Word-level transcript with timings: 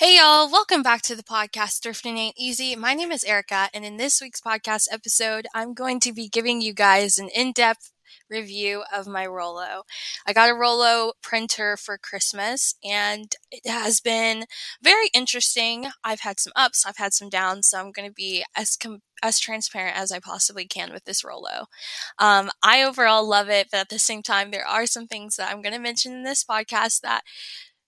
Hey 0.00 0.16
y'all, 0.16 0.50
welcome 0.50 0.82
back 0.82 1.02
to 1.02 1.14
the 1.14 1.22
podcast 1.22 1.78
Thrifting 1.78 2.18
Ain't 2.18 2.34
Easy. 2.36 2.74
My 2.74 2.94
name 2.94 3.12
is 3.12 3.22
Erica, 3.22 3.68
and 3.72 3.84
in 3.84 3.96
this 3.96 4.20
week's 4.20 4.40
podcast 4.40 4.88
episode, 4.90 5.46
I'm 5.54 5.72
going 5.72 6.00
to 6.00 6.12
be 6.12 6.28
giving 6.28 6.60
you 6.60 6.74
guys 6.74 7.16
an 7.16 7.28
in 7.28 7.52
depth 7.52 7.92
review 8.28 8.82
of 8.92 9.06
my 9.06 9.24
Rollo. 9.24 9.84
I 10.26 10.32
got 10.32 10.50
a 10.50 10.54
Rollo 10.54 11.12
printer 11.22 11.76
for 11.76 11.96
Christmas, 11.96 12.74
and 12.82 13.36
it 13.52 13.70
has 13.70 14.00
been 14.00 14.46
very 14.82 15.10
interesting. 15.14 15.86
I've 16.02 16.20
had 16.20 16.40
some 16.40 16.52
ups, 16.56 16.84
I've 16.84 16.96
had 16.96 17.14
some 17.14 17.28
downs, 17.28 17.68
so 17.68 17.78
I'm 17.78 17.92
going 17.92 18.08
to 18.08 18.14
be 18.14 18.44
as 18.56 18.76
com- 18.76 19.02
as 19.22 19.38
transparent 19.38 19.96
as 19.96 20.10
I 20.10 20.18
possibly 20.18 20.66
can 20.66 20.92
with 20.92 21.04
this 21.04 21.22
Rollo. 21.22 21.66
Um, 22.18 22.50
I 22.64 22.82
overall 22.82 23.24
love 23.24 23.48
it, 23.48 23.68
but 23.70 23.78
at 23.78 23.88
the 23.90 24.00
same 24.00 24.24
time, 24.24 24.50
there 24.50 24.66
are 24.66 24.86
some 24.86 25.06
things 25.06 25.36
that 25.36 25.52
I'm 25.52 25.62
going 25.62 25.72
to 25.72 25.78
mention 25.78 26.14
in 26.14 26.24
this 26.24 26.42
podcast 26.42 27.02
that, 27.02 27.22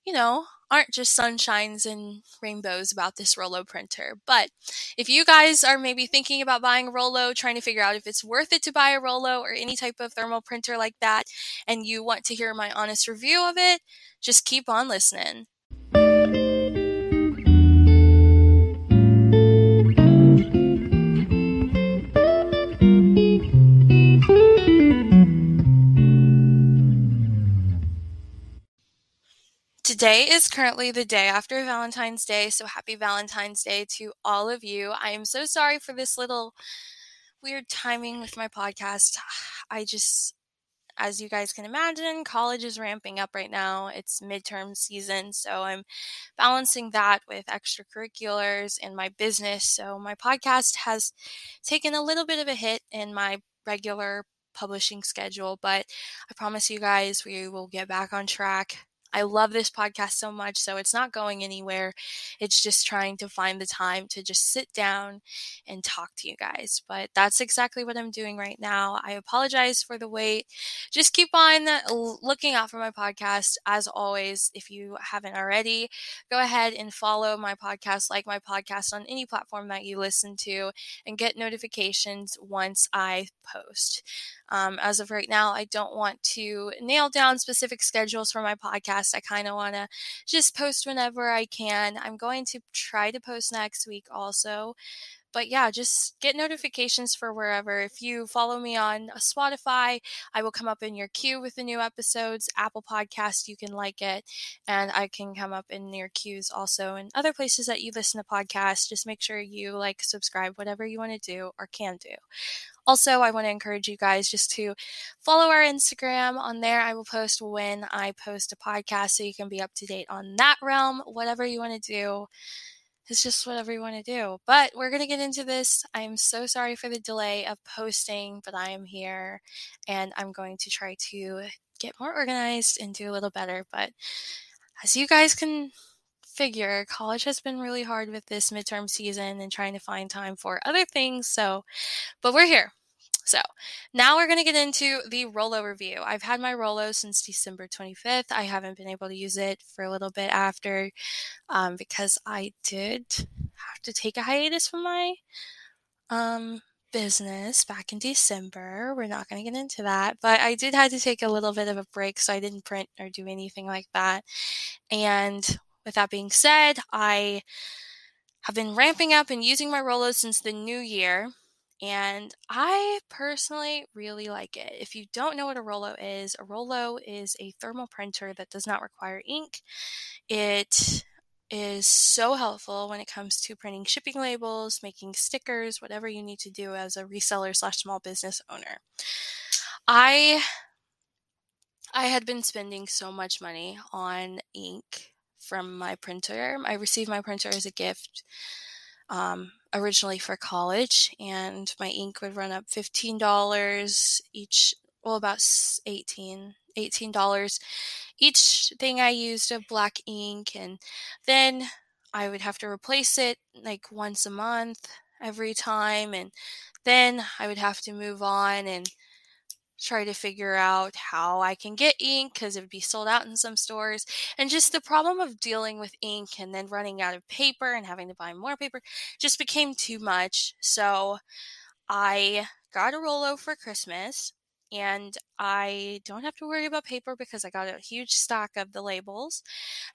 you 0.06 0.12
know, 0.12 0.44
aren't 0.70 0.92
just 0.92 1.18
sunshines 1.18 1.86
and 1.86 2.22
rainbows 2.42 2.92
about 2.92 3.16
this 3.16 3.36
Rollo 3.36 3.64
printer. 3.64 4.18
But 4.26 4.50
if 4.98 5.08
you 5.08 5.24
guys 5.24 5.62
are 5.64 5.78
maybe 5.78 6.06
thinking 6.06 6.42
about 6.42 6.62
buying 6.62 6.88
a 6.88 6.90
Rollo, 6.90 7.32
trying 7.32 7.54
to 7.54 7.60
figure 7.60 7.82
out 7.82 7.96
if 7.96 8.06
it's 8.06 8.24
worth 8.24 8.52
it 8.52 8.62
to 8.62 8.72
buy 8.72 8.90
a 8.90 9.00
Rollo 9.00 9.40
or 9.40 9.52
any 9.52 9.76
type 9.76 9.96
of 10.00 10.12
thermal 10.12 10.42
printer 10.42 10.76
like 10.76 10.96
that, 11.00 11.24
and 11.66 11.86
you 11.86 12.04
want 12.04 12.24
to 12.24 12.34
hear 12.34 12.54
my 12.54 12.70
honest 12.72 13.08
review 13.08 13.48
of 13.48 13.56
it, 13.56 13.80
just 14.20 14.44
keep 14.44 14.68
on 14.68 14.88
listening. 14.88 15.46
Today 29.96 30.28
is 30.30 30.48
currently 30.48 30.90
the 30.90 31.06
day 31.06 31.26
after 31.26 31.64
Valentine's 31.64 32.26
Day, 32.26 32.50
so 32.50 32.66
happy 32.66 32.96
Valentine's 32.96 33.62
Day 33.62 33.86
to 33.92 34.12
all 34.22 34.50
of 34.50 34.62
you. 34.62 34.90
I 34.90 35.12
am 35.12 35.24
so 35.24 35.46
sorry 35.46 35.78
for 35.78 35.94
this 35.94 36.18
little 36.18 36.52
weird 37.42 37.70
timing 37.70 38.20
with 38.20 38.36
my 38.36 38.46
podcast. 38.46 39.16
I 39.70 39.86
just, 39.86 40.34
as 40.98 41.22
you 41.22 41.30
guys 41.30 41.54
can 41.54 41.64
imagine, 41.64 42.24
college 42.24 42.62
is 42.62 42.78
ramping 42.78 43.18
up 43.18 43.30
right 43.34 43.50
now. 43.50 43.86
It's 43.86 44.20
midterm 44.20 44.76
season, 44.76 45.32
so 45.32 45.62
I'm 45.62 45.84
balancing 46.36 46.90
that 46.90 47.20
with 47.26 47.46
extracurriculars 47.46 48.78
and 48.82 48.94
my 48.94 49.08
business. 49.08 49.64
So 49.64 49.98
my 49.98 50.14
podcast 50.14 50.76
has 50.84 51.14
taken 51.64 51.94
a 51.94 52.04
little 52.04 52.26
bit 52.26 52.38
of 52.38 52.48
a 52.48 52.54
hit 52.54 52.82
in 52.92 53.14
my 53.14 53.38
regular 53.66 54.26
publishing 54.52 55.02
schedule, 55.02 55.58
but 55.62 55.86
I 56.30 56.34
promise 56.36 56.68
you 56.68 56.80
guys 56.80 57.24
we 57.24 57.48
will 57.48 57.66
get 57.66 57.88
back 57.88 58.12
on 58.12 58.26
track 58.26 58.80
I 59.12 59.22
love 59.22 59.52
this 59.52 59.70
podcast 59.70 60.12
so 60.12 60.30
much, 60.30 60.58
so 60.58 60.76
it's 60.76 60.92
not 60.94 61.12
going 61.12 61.42
anywhere. 61.42 61.92
It's 62.40 62.62
just 62.62 62.86
trying 62.86 63.16
to 63.18 63.28
find 63.28 63.60
the 63.60 63.66
time 63.66 64.06
to 64.08 64.22
just 64.22 64.50
sit 64.52 64.72
down 64.72 65.20
and 65.66 65.82
talk 65.82 66.10
to 66.18 66.28
you 66.28 66.36
guys. 66.36 66.82
But 66.88 67.10
that's 67.14 67.40
exactly 67.40 67.84
what 67.84 67.96
I'm 67.96 68.10
doing 68.10 68.36
right 68.36 68.58
now. 68.60 69.00
I 69.04 69.12
apologize 69.12 69.82
for 69.82 69.98
the 69.98 70.08
wait. 70.08 70.46
Just 70.90 71.12
keep 71.14 71.30
on 71.34 71.68
uh, 71.68 71.80
looking 72.22 72.54
out 72.54 72.70
for 72.70 72.78
my 72.78 72.90
podcast. 72.90 73.56
As 73.66 73.86
always, 73.86 74.50
if 74.54 74.70
you 74.70 74.96
haven't 75.00 75.36
already, 75.36 75.88
go 76.30 76.40
ahead 76.40 76.72
and 76.74 76.92
follow 76.92 77.36
my 77.36 77.54
podcast, 77.54 78.10
like 78.10 78.26
my 78.26 78.38
podcast 78.38 78.92
on 78.92 79.04
any 79.08 79.26
platform 79.26 79.68
that 79.68 79.84
you 79.84 79.98
listen 79.98 80.36
to, 80.40 80.70
and 81.06 81.18
get 81.18 81.36
notifications 81.36 82.36
once 82.40 82.88
I 82.92 83.28
post. 83.44 84.02
Um, 84.50 84.78
as 84.80 85.00
of 85.00 85.10
right 85.10 85.28
now, 85.28 85.52
I 85.52 85.64
don't 85.64 85.96
want 85.96 86.22
to 86.34 86.72
nail 86.80 87.08
down 87.10 87.38
specific 87.38 87.82
schedules 87.82 88.30
for 88.30 88.42
my 88.42 88.54
podcast. 88.54 89.14
I 89.14 89.20
kind 89.20 89.48
of 89.48 89.54
want 89.54 89.74
to 89.74 89.88
just 90.26 90.56
post 90.56 90.86
whenever 90.86 91.30
I 91.30 91.46
can. 91.46 91.98
I'm 92.02 92.16
going 92.16 92.44
to 92.46 92.60
try 92.72 93.10
to 93.10 93.20
post 93.20 93.52
next 93.52 93.86
week 93.86 94.06
also. 94.10 94.74
But 95.36 95.48
yeah, 95.48 95.70
just 95.70 96.18
get 96.18 96.34
notifications 96.34 97.14
for 97.14 97.30
wherever. 97.30 97.78
If 97.82 98.00
you 98.00 98.26
follow 98.26 98.58
me 98.58 98.74
on 98.74 99.10
uh, 99.10 99.18
Spotify, 99.18 100.00
I 100.32 100.42
will 100.42 100.50
come 100.50 100.66
up 100.66 100.82
in 100.82 100.94
your 100.94 101.08
queue 101.08 101.42
with 101.42 101.56
the 101.56 101.62
new 101.62 101.78
episodes. 101.78 102.48
Apple 102.56 102.82
Podcast, 102.82 103.46
you 103.46 103.54
can 103.54 103.74
like 103.74 104.00
it, 104.00 104.24
and 104.66 104.90
I 104.94 105.08
can 105.08 105.34
come 105.34 105.52
up 105.52 105.66
in 105.68 105.92
your 105.92 106.08
queues 106.08 106.50
also. 106.50 106.94
And 106.94 107.10
other 107.14 107.34
places 107.34 107.66
that 107.66 107.82
you 107.82 107.92
listen 107.94 108.18
to 108.18 108.26
podcasts, 108.26 108.88
just 108.88 109.06
make 109.06 109.20
sure 109.20 109.38
you 109.38 109.72
like, 109.72 110.02
subscribe, 110.02 110.54
whatever 110.56 110.86
you 110.86 110.98
want 110.98 111.12
to 111.12 111.18
do 111.18 111.50
or 111.58 111.66
can 111.66 111.98
do. 112.02 112.14
Also, 112.86 113.20
I 113.20 113.30
want 113.30 113.44
to 113.44 113.50
encourage 113.50 113.88
you 113.88 113.98
guys 113.98 114.30
just 114.30 114.50
to 114.52 114.74
follow 115.20 115.50
our 115.50 115.62
Instagram. 115.62 116.38
On 116.38 116.62
there, 116.62 116.80
I 116.80 116.94
will 116.94 117.04
post 117.04 117.42
when 117.42 117.86
I 117.90 118.12
post 118.12 118.54
a 118.54 118.56
podcast 118.56 119.10
so 119.10 119.22
you 119.22 119.34
can 119.34 119.50
be 119.50 119.60
up 119.60 119.74
to 119.74 119.86
date 119.86 120.06
on 120.08 120.36
that 120.38 120.56
realm. 120.62 121.02
Whatever 121.04 121.44
you 121.44 121.58
want 121.58 121.74
to 121.82 121.92
do, 121.92 122.26
it's 123.08 123.22
just 123.22 123.46
whatever 123.46 123.72
you 123.72 123.80
want 123.80 123.96
to 123.96 124.02
do. 124.02 124.38
But 124.46 124.72
we're 124.74 124.90
going 124.90 125.02
to 125.02 125.06
get 125.08 125.20
into 125.20 125.44
this. 125.44 125.84
I'm 125.94 126.16
so 126.16 126.46
sorry 126.46 126.76
for 126.76 126.88
the 126.88 126.98
delay 126.98 127.46
of 127.46 127.62
posting, 127.64 128.40
but 128.44 128.54
I 128.54 128.70
am 128.70 128.84
here 128.84 129.40
and 129.86 130.12
I'm 130.16 130.32
going 130.32 130.56
to 130.58 130.70
try 130.70 130.96
to 131.10 131.42
get 131.78 131.94
more 132.00 132.14
organized 132.14 132.78
and 132.80 132.94
do 132.94 133.10
a 133.10 133.12
little 133.12 133.30
better. 133.30 133.64
But 133.72 133.90
as 134.82 134.96
you 134.96 135.06
guys 135.06 135.34
can 135.34 135.70
figure, 136.26 136.84
college 136.88 137.24
has 137.24 137.40
been 137.40 137.60
really 137.60 137.82
hard 137.84 138.10
with 138.10 138.26
this 138.26 138.50
midterm 138.50 138.90
season 138.90 139.40
and 139.40 139.50
trying 139.50 139.72
to 139.72 139.80
find 139.80 140.10
time 140.10 140.36
for 140.36 140.60
other 140.66 140.84
things. 140.84 141.28
So, 141.28 141.64
but 142.22 142.34
we're 142.34 142.46
here. 142.46 142.72
So 143.26 143.40
now 143.92 144.16
we're 144.16 144.28
going 144.28 144.38
to 144.38 144.44
get 144.44 144.54
into 144.54 145.00
the 145.08 145.26
Rollo 145.26 145.62
review. 145.62 146.00
I've 146.04 146.22
had 146.22 146.40
my 146.40 146.54
Rollo 146.54 146.92
since 146.92 147.22
December 147.22 147.66
25th. 147.66 148.30
I 148.30 148.42
haven't 148.42 148.76
been 148.76 148.88
able 148.88 149.08
to 149.08 149.16
use 149.16 149.36
it 149.36 149.62
for 149.74 149.84
a 149.84 149.90
little 149.90 150.10
bit 150.10 150.30
after 150.30 150.90
um, 151.48 151.76
because 151.76 152.18
I 152.24 152.52
did 152.62 153.04
have 153.18 153.82
to 153.82 153.92
take 153.92 154.16
a 154.16 154.22
hiatus 154.22 154.68
from 154.68 154.84
my 154.84 155.14
um, 156.08 156.60
business 156.92 157.64
back 157.64 157.92
in 157.92 157.98
December. 157.98 158.94
We're 158.96 159.06
not 159.06 159.28
going 159.28 159.44
to 159.44 159.50
get 159.50 159.58
into 159.58 159.82
that, 159.82 160.18
but 160.22 160.40
I 160.40 160.54
did 160.54 160.74
have 160.74 160.90
to 160.92 161.00
take 161.00 161.22
a 161.22 161.28
little 161.28 161.52
bit 161.52 161.68
of 161.68 161.76
a 161.76 161.86
break 161.92 162.18
so 162.20 162.32
I 162.32 162.40
didn't 162.40 162.64
print 162.64 162.88
or 163.00 163.08
do 163.08 163.26
anything 163.26 163.66
like 163.66 163.86
that. 163.92 164.24
And 164.90 165.58
with 165.84 165.96
that 165.96 166.10
being 166.10 166.30
said, 166.30 166.78
I 166.92 167.42
have 168.42 168.54
been 168.54 168.76
ramping 168.76 169.12
up 169.12 169.30
and 169.30 169.44
using 169.44 169.70
my 169.70 169.80
Rollo 169.80 170.12
since 170.12 170.40
the 170.40 170.52
new 170.52 170.78
year. 170.78 171.30
And 171.82 172.34
I 172.48 173.00
personally 173.10 173.84
really 173.94 174.28
like 174.28 174.56
it. 174.56 174.72
If 174.78 174.94
you 174.94 175.06
don't 175.12 175.36
know 175.36 175.46
what 175.46 175.58
a 175.58 175.62
Rollo 175.62 175.94
is, 175.98 176.34
a 176.38 176.44
Rollo 176.44 176.98
is 177.06 177.36
a 177.38 177.52
thermal 177.60 177.86
printer 177.86 178.32
that 178.34 178.48
does 178.50 178.66
not 178.66 178.80
require 178.80 179.22
ink. 179.26 179.60
It 180.28 181.04
is 181.50 181.86
so 181.86 182.34
helpful 182.34 182.88
when 182.88 183.00
it 183.00 183.10
comes 183.10 183.40
to 183.42 183.56
printing 183.56 183.84
shipping 183.84 184.14
labels, 184.16 184.80
making 184.82 185.14
stickers, 185.14 185.80
whatever 185.80 186.08
you 186.08 186.22
need 186.22 186.38
to 186.40 186.50
do 186.50 186.74
as 186.74 186.96
a 186.96 187.04
reseller 187.04 187.54
slash 187.54 187.78
small 187.78 188.00
business 188.00 188.40
owner. 188.48 188.78
I 189.86 190.42
I 191.94 192.06
had 192.06 192.26
been 192.26 192.42
spending 192.42 192.86
so 192.88 193.12
much 193.12 193.40
money 193.40 193.78
on 193.92 194.40
ink 194.54 195.12
from 195.38 195.78
my 195.78 195.94
printer. 195.94 196.58
I 196.64 196.74
received 196.74 197.08
my 197.08 197.20
printer 197.20 197.48
as 197.48 197.66
a 197.66 197.70
gift 197.70 198.24
um, 199.08 199.52
originally 199.74 200.18
for 200.18 200.36
college, 200.36 201.14
and 201.20 201.74
my 201.80 201.88
ink 201.88 202.20
would 202.22 202.36
run 202.36 202.52
up 202.52 202.68
$15 202.68 204.20
each, 204.32 204.74
well, 205.04 205.16
about 205.16 205.40
18 205.86 206.54
$18 206.78 207.58
each 208.18 208.72
thing 208.78 209.00
I 209.00 209.10
used 209.10 209.50
of 209.52 209.66
black 209.68 209.98
ink, 210.06 210.54
and 210.56 210.78
then 211.26 211.64
I 212.12 212.28
would 212.28 212.40
have 212.42 212.58
to 212.58 212.66
replace 212.66 213.18
it 213.18 213.38
like 213.54 213.90
once 213.92 214.26
a 214.26 214.30
month 214.30 214.88
every 215.20 215.54
time, 215.54 216.14
and 216.14 216.32
then 216.84 217.24
I 217.38 217.46
would 217.48 217.58
have 217.58 217.80
to 217.82 217.92
move 217.92 218.22
on 218.22 218.66
and 218.66 218.88
try 219.80 220.04
to 220.04 220.14
figure 220.14 220.54
out 220.54 220.96
how 220.96 221.40
I 221.40 221.54
can 221.54 221.74
get 221.74 221.94
ink 222.00 222.34
because 222.34 222.56
it 222.56 222.60
would 222.60 222.70
be 222.70 222.80
sold 222.80 223.08
out 223.08 223.26
in 223.26 223.36
some 223.36 223.56
stores. 223.56 224.06
And 224.38 224.50
just 224.50 224.72
the 224.72 224.80
problem 224.80 225.20
of 225.20 225.40
dealing 225.40 225.78
with 225.78 225.92
ink 226.00 226.38
and 226.38 226.54
then 226.54 226.68
running 226.68 227.00
out 227.02 227.16
of 227.16 227.26
paper 227.28 227.74
and 227.74 227.86
having 227.86 228.08
to 228.08 228.14
buy 228.14 228.32
more 228.32 228.56
paper 228.56 228.80
just 229.18 229.38
became 229.38 229.74
too 229.74 229.98
much. 229.98 230.54
So 230.60 231.18
I 231.88 232.48
got 232.72 232.94
a 232.94 232.98
Rollo 232.98 233.36
for 233.36 233.56
Christmas 233.56 234.32
and 234.72 235.16
I 235.38 236.00
don't 236.04 236.24
have 236.24 236.36
to 236.36 236.48
worry 236.48 236.66
about 236.66 236.84
paper 236.84 237.14
because 237.16 237.44
I 237.44 237.50
got 237.50 237.68
a 237.68 237.78
huge 237.78 238.12
stack 238.12 238.52
of 238.56 238.72
the 238.72 238.82
labels. 238.82 239.42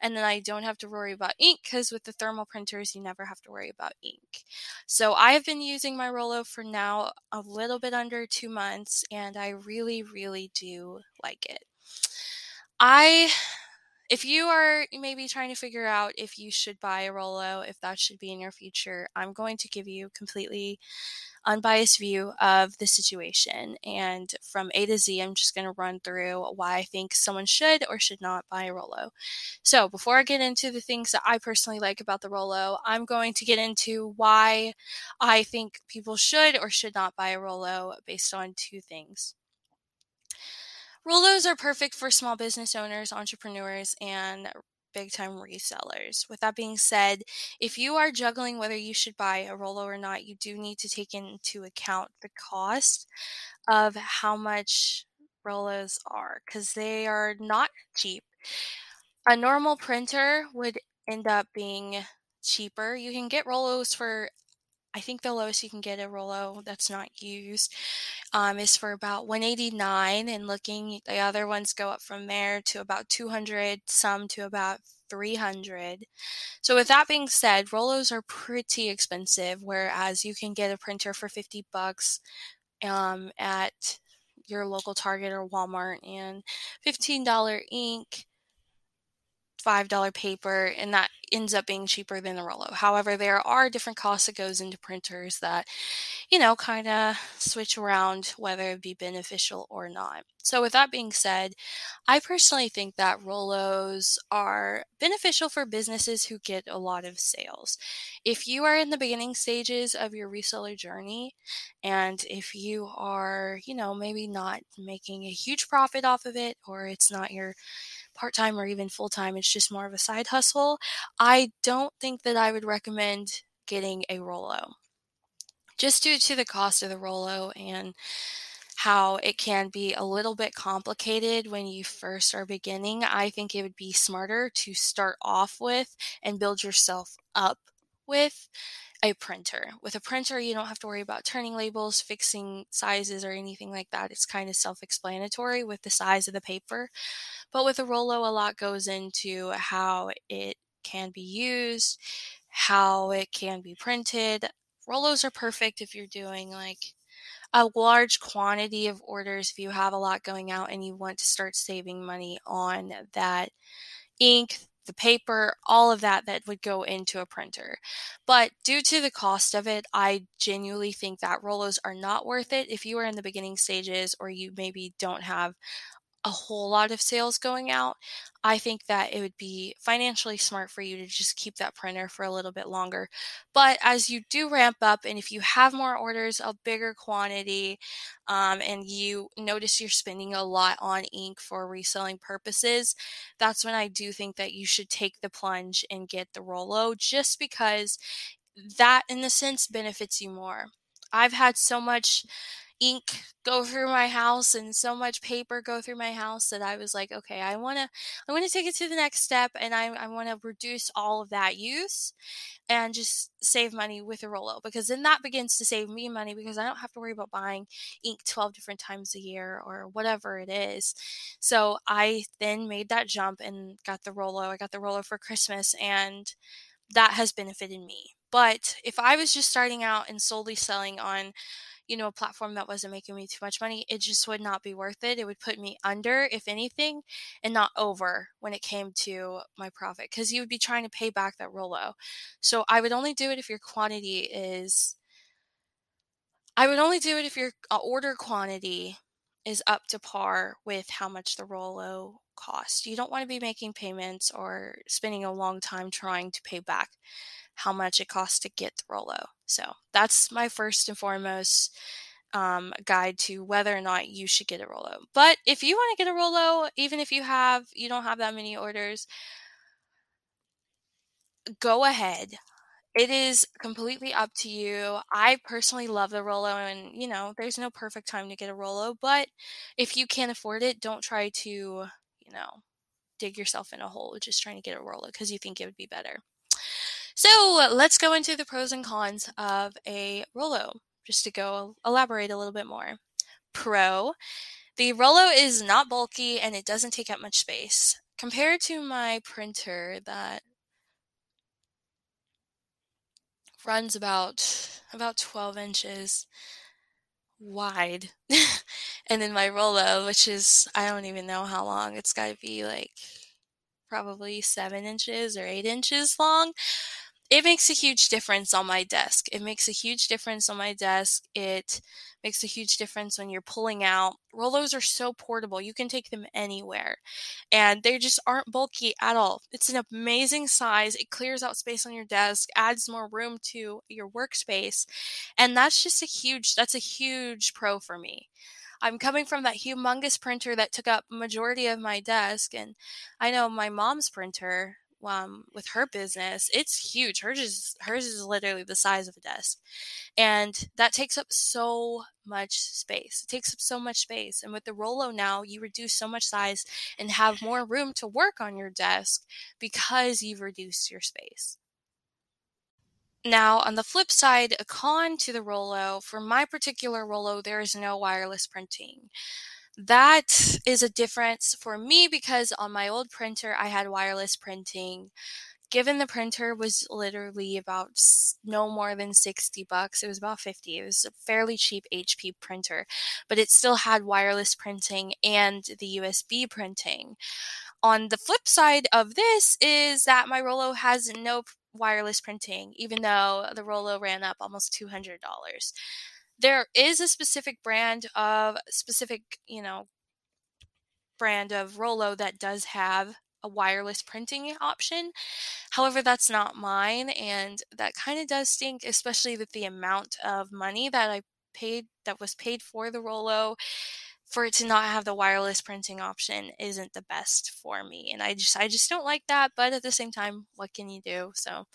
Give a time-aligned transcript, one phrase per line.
[0.02, 3.02] And then I don't have to worry about ink because with the thermal printers, you
[3.02, 4.44] never have to worry about ink.
[4.88, 9.04] So I have been using my Rollo for now a little bit under two months,
[9.12, 11.64] and I really, really do like it.
[12.80, 13.30] I
[14.12, 17.80] if you are maybe trying to figure out if you should buy a Rollo, if
[17.80, 20.80] that should be in your future, I'm going to give you completely
[21.46, 23.78] unbiased view of the situation.
[23.86, 27.46] And from A to Z, I'm just going to run through why I think someone
[27.46, 29.12] should or should not buy a Rollo.
[29.64, 33.06] So before I get into the things that I personally like about the Rollo, I'm
[33.06, 34.74] going to get into why
[35.22, 39.36] I think people should or should not buy a Rollo based on two things.
[41.08, 44.52] Rollos are perfect for small business owners, entrepreneurs, and
[44.94, 46.30] big time resellers.
[46.30, 47.24] With that being said,
[47.60, 50.78] if you are juggling whether you should buy a Rollo or not, you do need
[50.80, 53.08] to take into account the cost
[53.68, 55.06] of how much
[55.46, 58.24] Rollos are because they are not cheap.
[59.26, 60.78] A normal printer would
[61.08, 62.06] end up being
[62.44, 62.96] cheaper.
[62.96, 64.30] You can get Rollos for
[64.94, 67.74] I think the lowest you can get a Rollo that's not used
[68.34, 72.82] um, is for about 189 and looking the other ones go up from there to
[72.82, 74.80] about 200 some to about
[75.10, 76.06] 300
[76.62, 81.14] so with that being said rollos are pretty expensive whereas you can get a printer
[81.14, 82.22] for 50 bucks
[82.84, 84.00] um, at
[84.48, 86.44] your local target or walmart and
[86.82, 88.26] $15 ink
[89.62, 92.70] $5 paper and that ends up being cheaper than the Rollo.
[92.74, 95.66] However, there are different costs that goes into printers that,
[96.30, 100.24] you know, kind of switch around whether it be beneficial or not.
[100.44, 101.54] So with that being said,
[102.08, 107.78] I personally think that Rollos are beneficial for businesses who get a lot of sales.
[108.26, 111.36] If you are in the beginning stages of your reseller journey
[111.84, 116.58] and if you are, you know, maybe not making a huge profit off of it
[116.68, 117.54] or it's not your
[118.22, 120.80] part time or even full time, it's just more of a side hustle,
[121.20, 124.74] I don't think that I would recommend getting a Rollo.
[125.78, 127.94] Just due to the cost of the Rollo and
[128.78, 133.54] how it can be a little bit complicated when you first are beginning, I think
[133.56, 137.60] it would be smarter to start off with and build yourself up
[138.12, 138.50] with
[139.04, 139.72] a printer.
[139.82, 143.72] With a printer, you don't have to worry about turning labels, fixing sizes, or anything
[143.72, 144.12] like that.
[144.12, 146.90] It's kind of self explanatory with the size of the paper.
[147.54, 152.00] But with a Rollo, a lot goes into how it can be used,
[152.50, 154.48] how it can be printed.
[154.90, 156.80] Rollos are perfect if you're doing like
[157.54, 161.20] a large quantity of orders, if you have a lot going out and you want
[161.20, 163.50] to start saving money on that
[164.20, 167.78] ink, the paper, all of that that would go into a printer.
[168.26, 172.52] But due to the cost of it, I genuinely think that Rollos are not worth
[172.54, 175.54] it if you are in the beginning stages or you maybe don't have
[176.24, 177.98] a whole lot of sales going out,
[178.44, 182.10] I think that it would be financially smart for you to just keep that printer
[182.10, 183.10] for a little bit longer.
[183.54, 187.80] But as you do ramp up, and if you have more orders, a bigger quantity,
[188.28, 192.96] um, and you notice you're spending a lot on ink for reselling purposes,
[193.40, 196.94] that's when I do think that you should take the plunge and get the Rollo
[196.96, 197.98] just because
[198.78, 200.66] that, in a sense, benefits you more.
[201.14, 202.26] I've had so much
[202.82, 206.78] ink go through my house and so much paper go through my house that I
[206.78, 207.88] was like, okay, I want to,
[208.28, 210.92] I want to take it to the next step and I, I want to reduce
[210.96, 212.14] all of that use
[212.70, 216.34] and just save money with a Rollo because then that begins to save me money
[216.34, 217.68] because I don't have to worry about buying
[218.04, 220.96] ink 12 different times a year or whatever it is.
[221.40, 224.44] So I then made that jump and got the Rollo.
[224.50, 226.34] I got the Rollo for Christmas and
[226.94, 228.16] that has benefited me.
[228.32, 231.34] But if I was just starting out and solely selling on
[231.92, 234.64] you know, a platform that wasn't making me too much money, it just would not
[234.64, 235.20] be worth it.
[235.20, 237.02] It would put me under, if anything,
[237.44, 240.90] and not over when it came to my profit because you would be trying to
[240.90, 241.96] pay back that Rollo.
[242.40, 244.96] So I would only do it if your quantity is,
[246.56, 248.98] I would only do it if your uh, order quantity
[249.44, 252.86] is up to par with how much the Rollo cost.
[252.86, 256.60] You don't want to be making payments or spending a long time trying to pay
[256.60, 256.92] back
[257.56, 259.26] how much it costs to get the Rollo.
[259.52, 261.78] So that's my first and foremost
[262.34, 265.00] um, guide to whether or not you should get a Rollo.
[265.14, 268.20] But if you want to get a Rollo, even if you have you don't have
[268.20, 269.08] that many orders,
[271.60, 272.30] go ahead.
[272.96, 275.00] It is completely up to you.
[275.14, 278.56] I personally love the Rollo, and you know, there's no perfect time to get a
[278.56, 279.30] Rollo, but
[279.78, 282.64] if you can't afford it, don't try to, you know,
[283.20, 285.66] dig yourself in a hole just trying to get a Rollo because you think it
[285.66, 286.20] would be better.
[287.16, 290.74] So let's go into the pros and cons of a Rollo,
[291.06, 292.98] just to go elaborate a little bit more.
[293.54, 294.14] Pro,
[294.78, 298.00] The Rollo is not bulky and it doesn't take up much space.
[298.18, 300.44] Compared to my printer that
[303.66, 306.28] runs about about 12 inches
[307.40, 308.10] wide.
[309.08, 311.96] and then my Rollo, which is I don't even know how long.
[311.98, 312.92] It's got to be like
[313.90, 316.54] probably 7 inches or 8 inches long
[317.32, 319.28] it makes a huge difference on my desk.
[319.32, 321.24] It makes a huge difference on my desk.
[321.34, 321.82] It
[322.26, 324.16] makes a huge difference when you're pulling out.
[324.36, 325.62] Rollos are so portable.
[325.62, 326.98] You can take them anywhere.
[327.50, 329.44] And they just aren't bulky at all.
[329.54, 330.96] It's an amazing size.
[330.96, 334.86] It clears out space on your desk, adds more room to your workspace.
[335.38, 338.30] And that's just a huge that's a huge pro for me.
[338.82, 342.76] I'm coming from that humongous printer that took up majority of my desk and
[343.20, 347.22] I know my mom's printer um, with her business, it's huge.
[347.22, 349.60] Hers is hers is literally the size of a desk,
[350.18, 353.24] and that takes up so much space.
[353.26, 354.44] It takes up so much space.
[354.44, 356.66] And with the Rollo now, you reduce so much size
[357.00, 359.24] and have more room to work on your desk
[359.60, 361.58] because you've reduced your space.
[363.24, 367.60] Now, on the flip side, a con to the Rollo, for my particular Rollo, there
[367.60, 369.10] is no wireless printing
[369.78, 375.12] that is a difference for me because on my old printer I had wireless printing.
[375.72, 377.92] Given the printer was literally about
[378.46, 380.80] no more than 60 bucks, it was about 50.
[380.80, 382.86] It was a fairly cheap HP printer,
[383.30, 387.16] but it still had wireless printing and the USB printing.
[387.84, 393.02] On the flip side of this is that my Rollo has no wireless printing, even
[393.02, 395.74] though the Rollo ran up almost $200
[396.42, 399.88] there is a specific brand of specific, you know,
[401.18, 405.12] brand of Rollo that does have a wireless printing option.
[405.72, 410.52] However, that's not mine, and that kind of does stink, especially with the amount of
[410.52, 411.22] money that I
[411.54, 413.56] paid that was paid for the Rollo
[414.32, 418.24] for it to not have the wireless printing option isn't the best for me and
[418.24, 421.02] i just i just don't like that but at the same time what can you
[421.06, 421.66] do so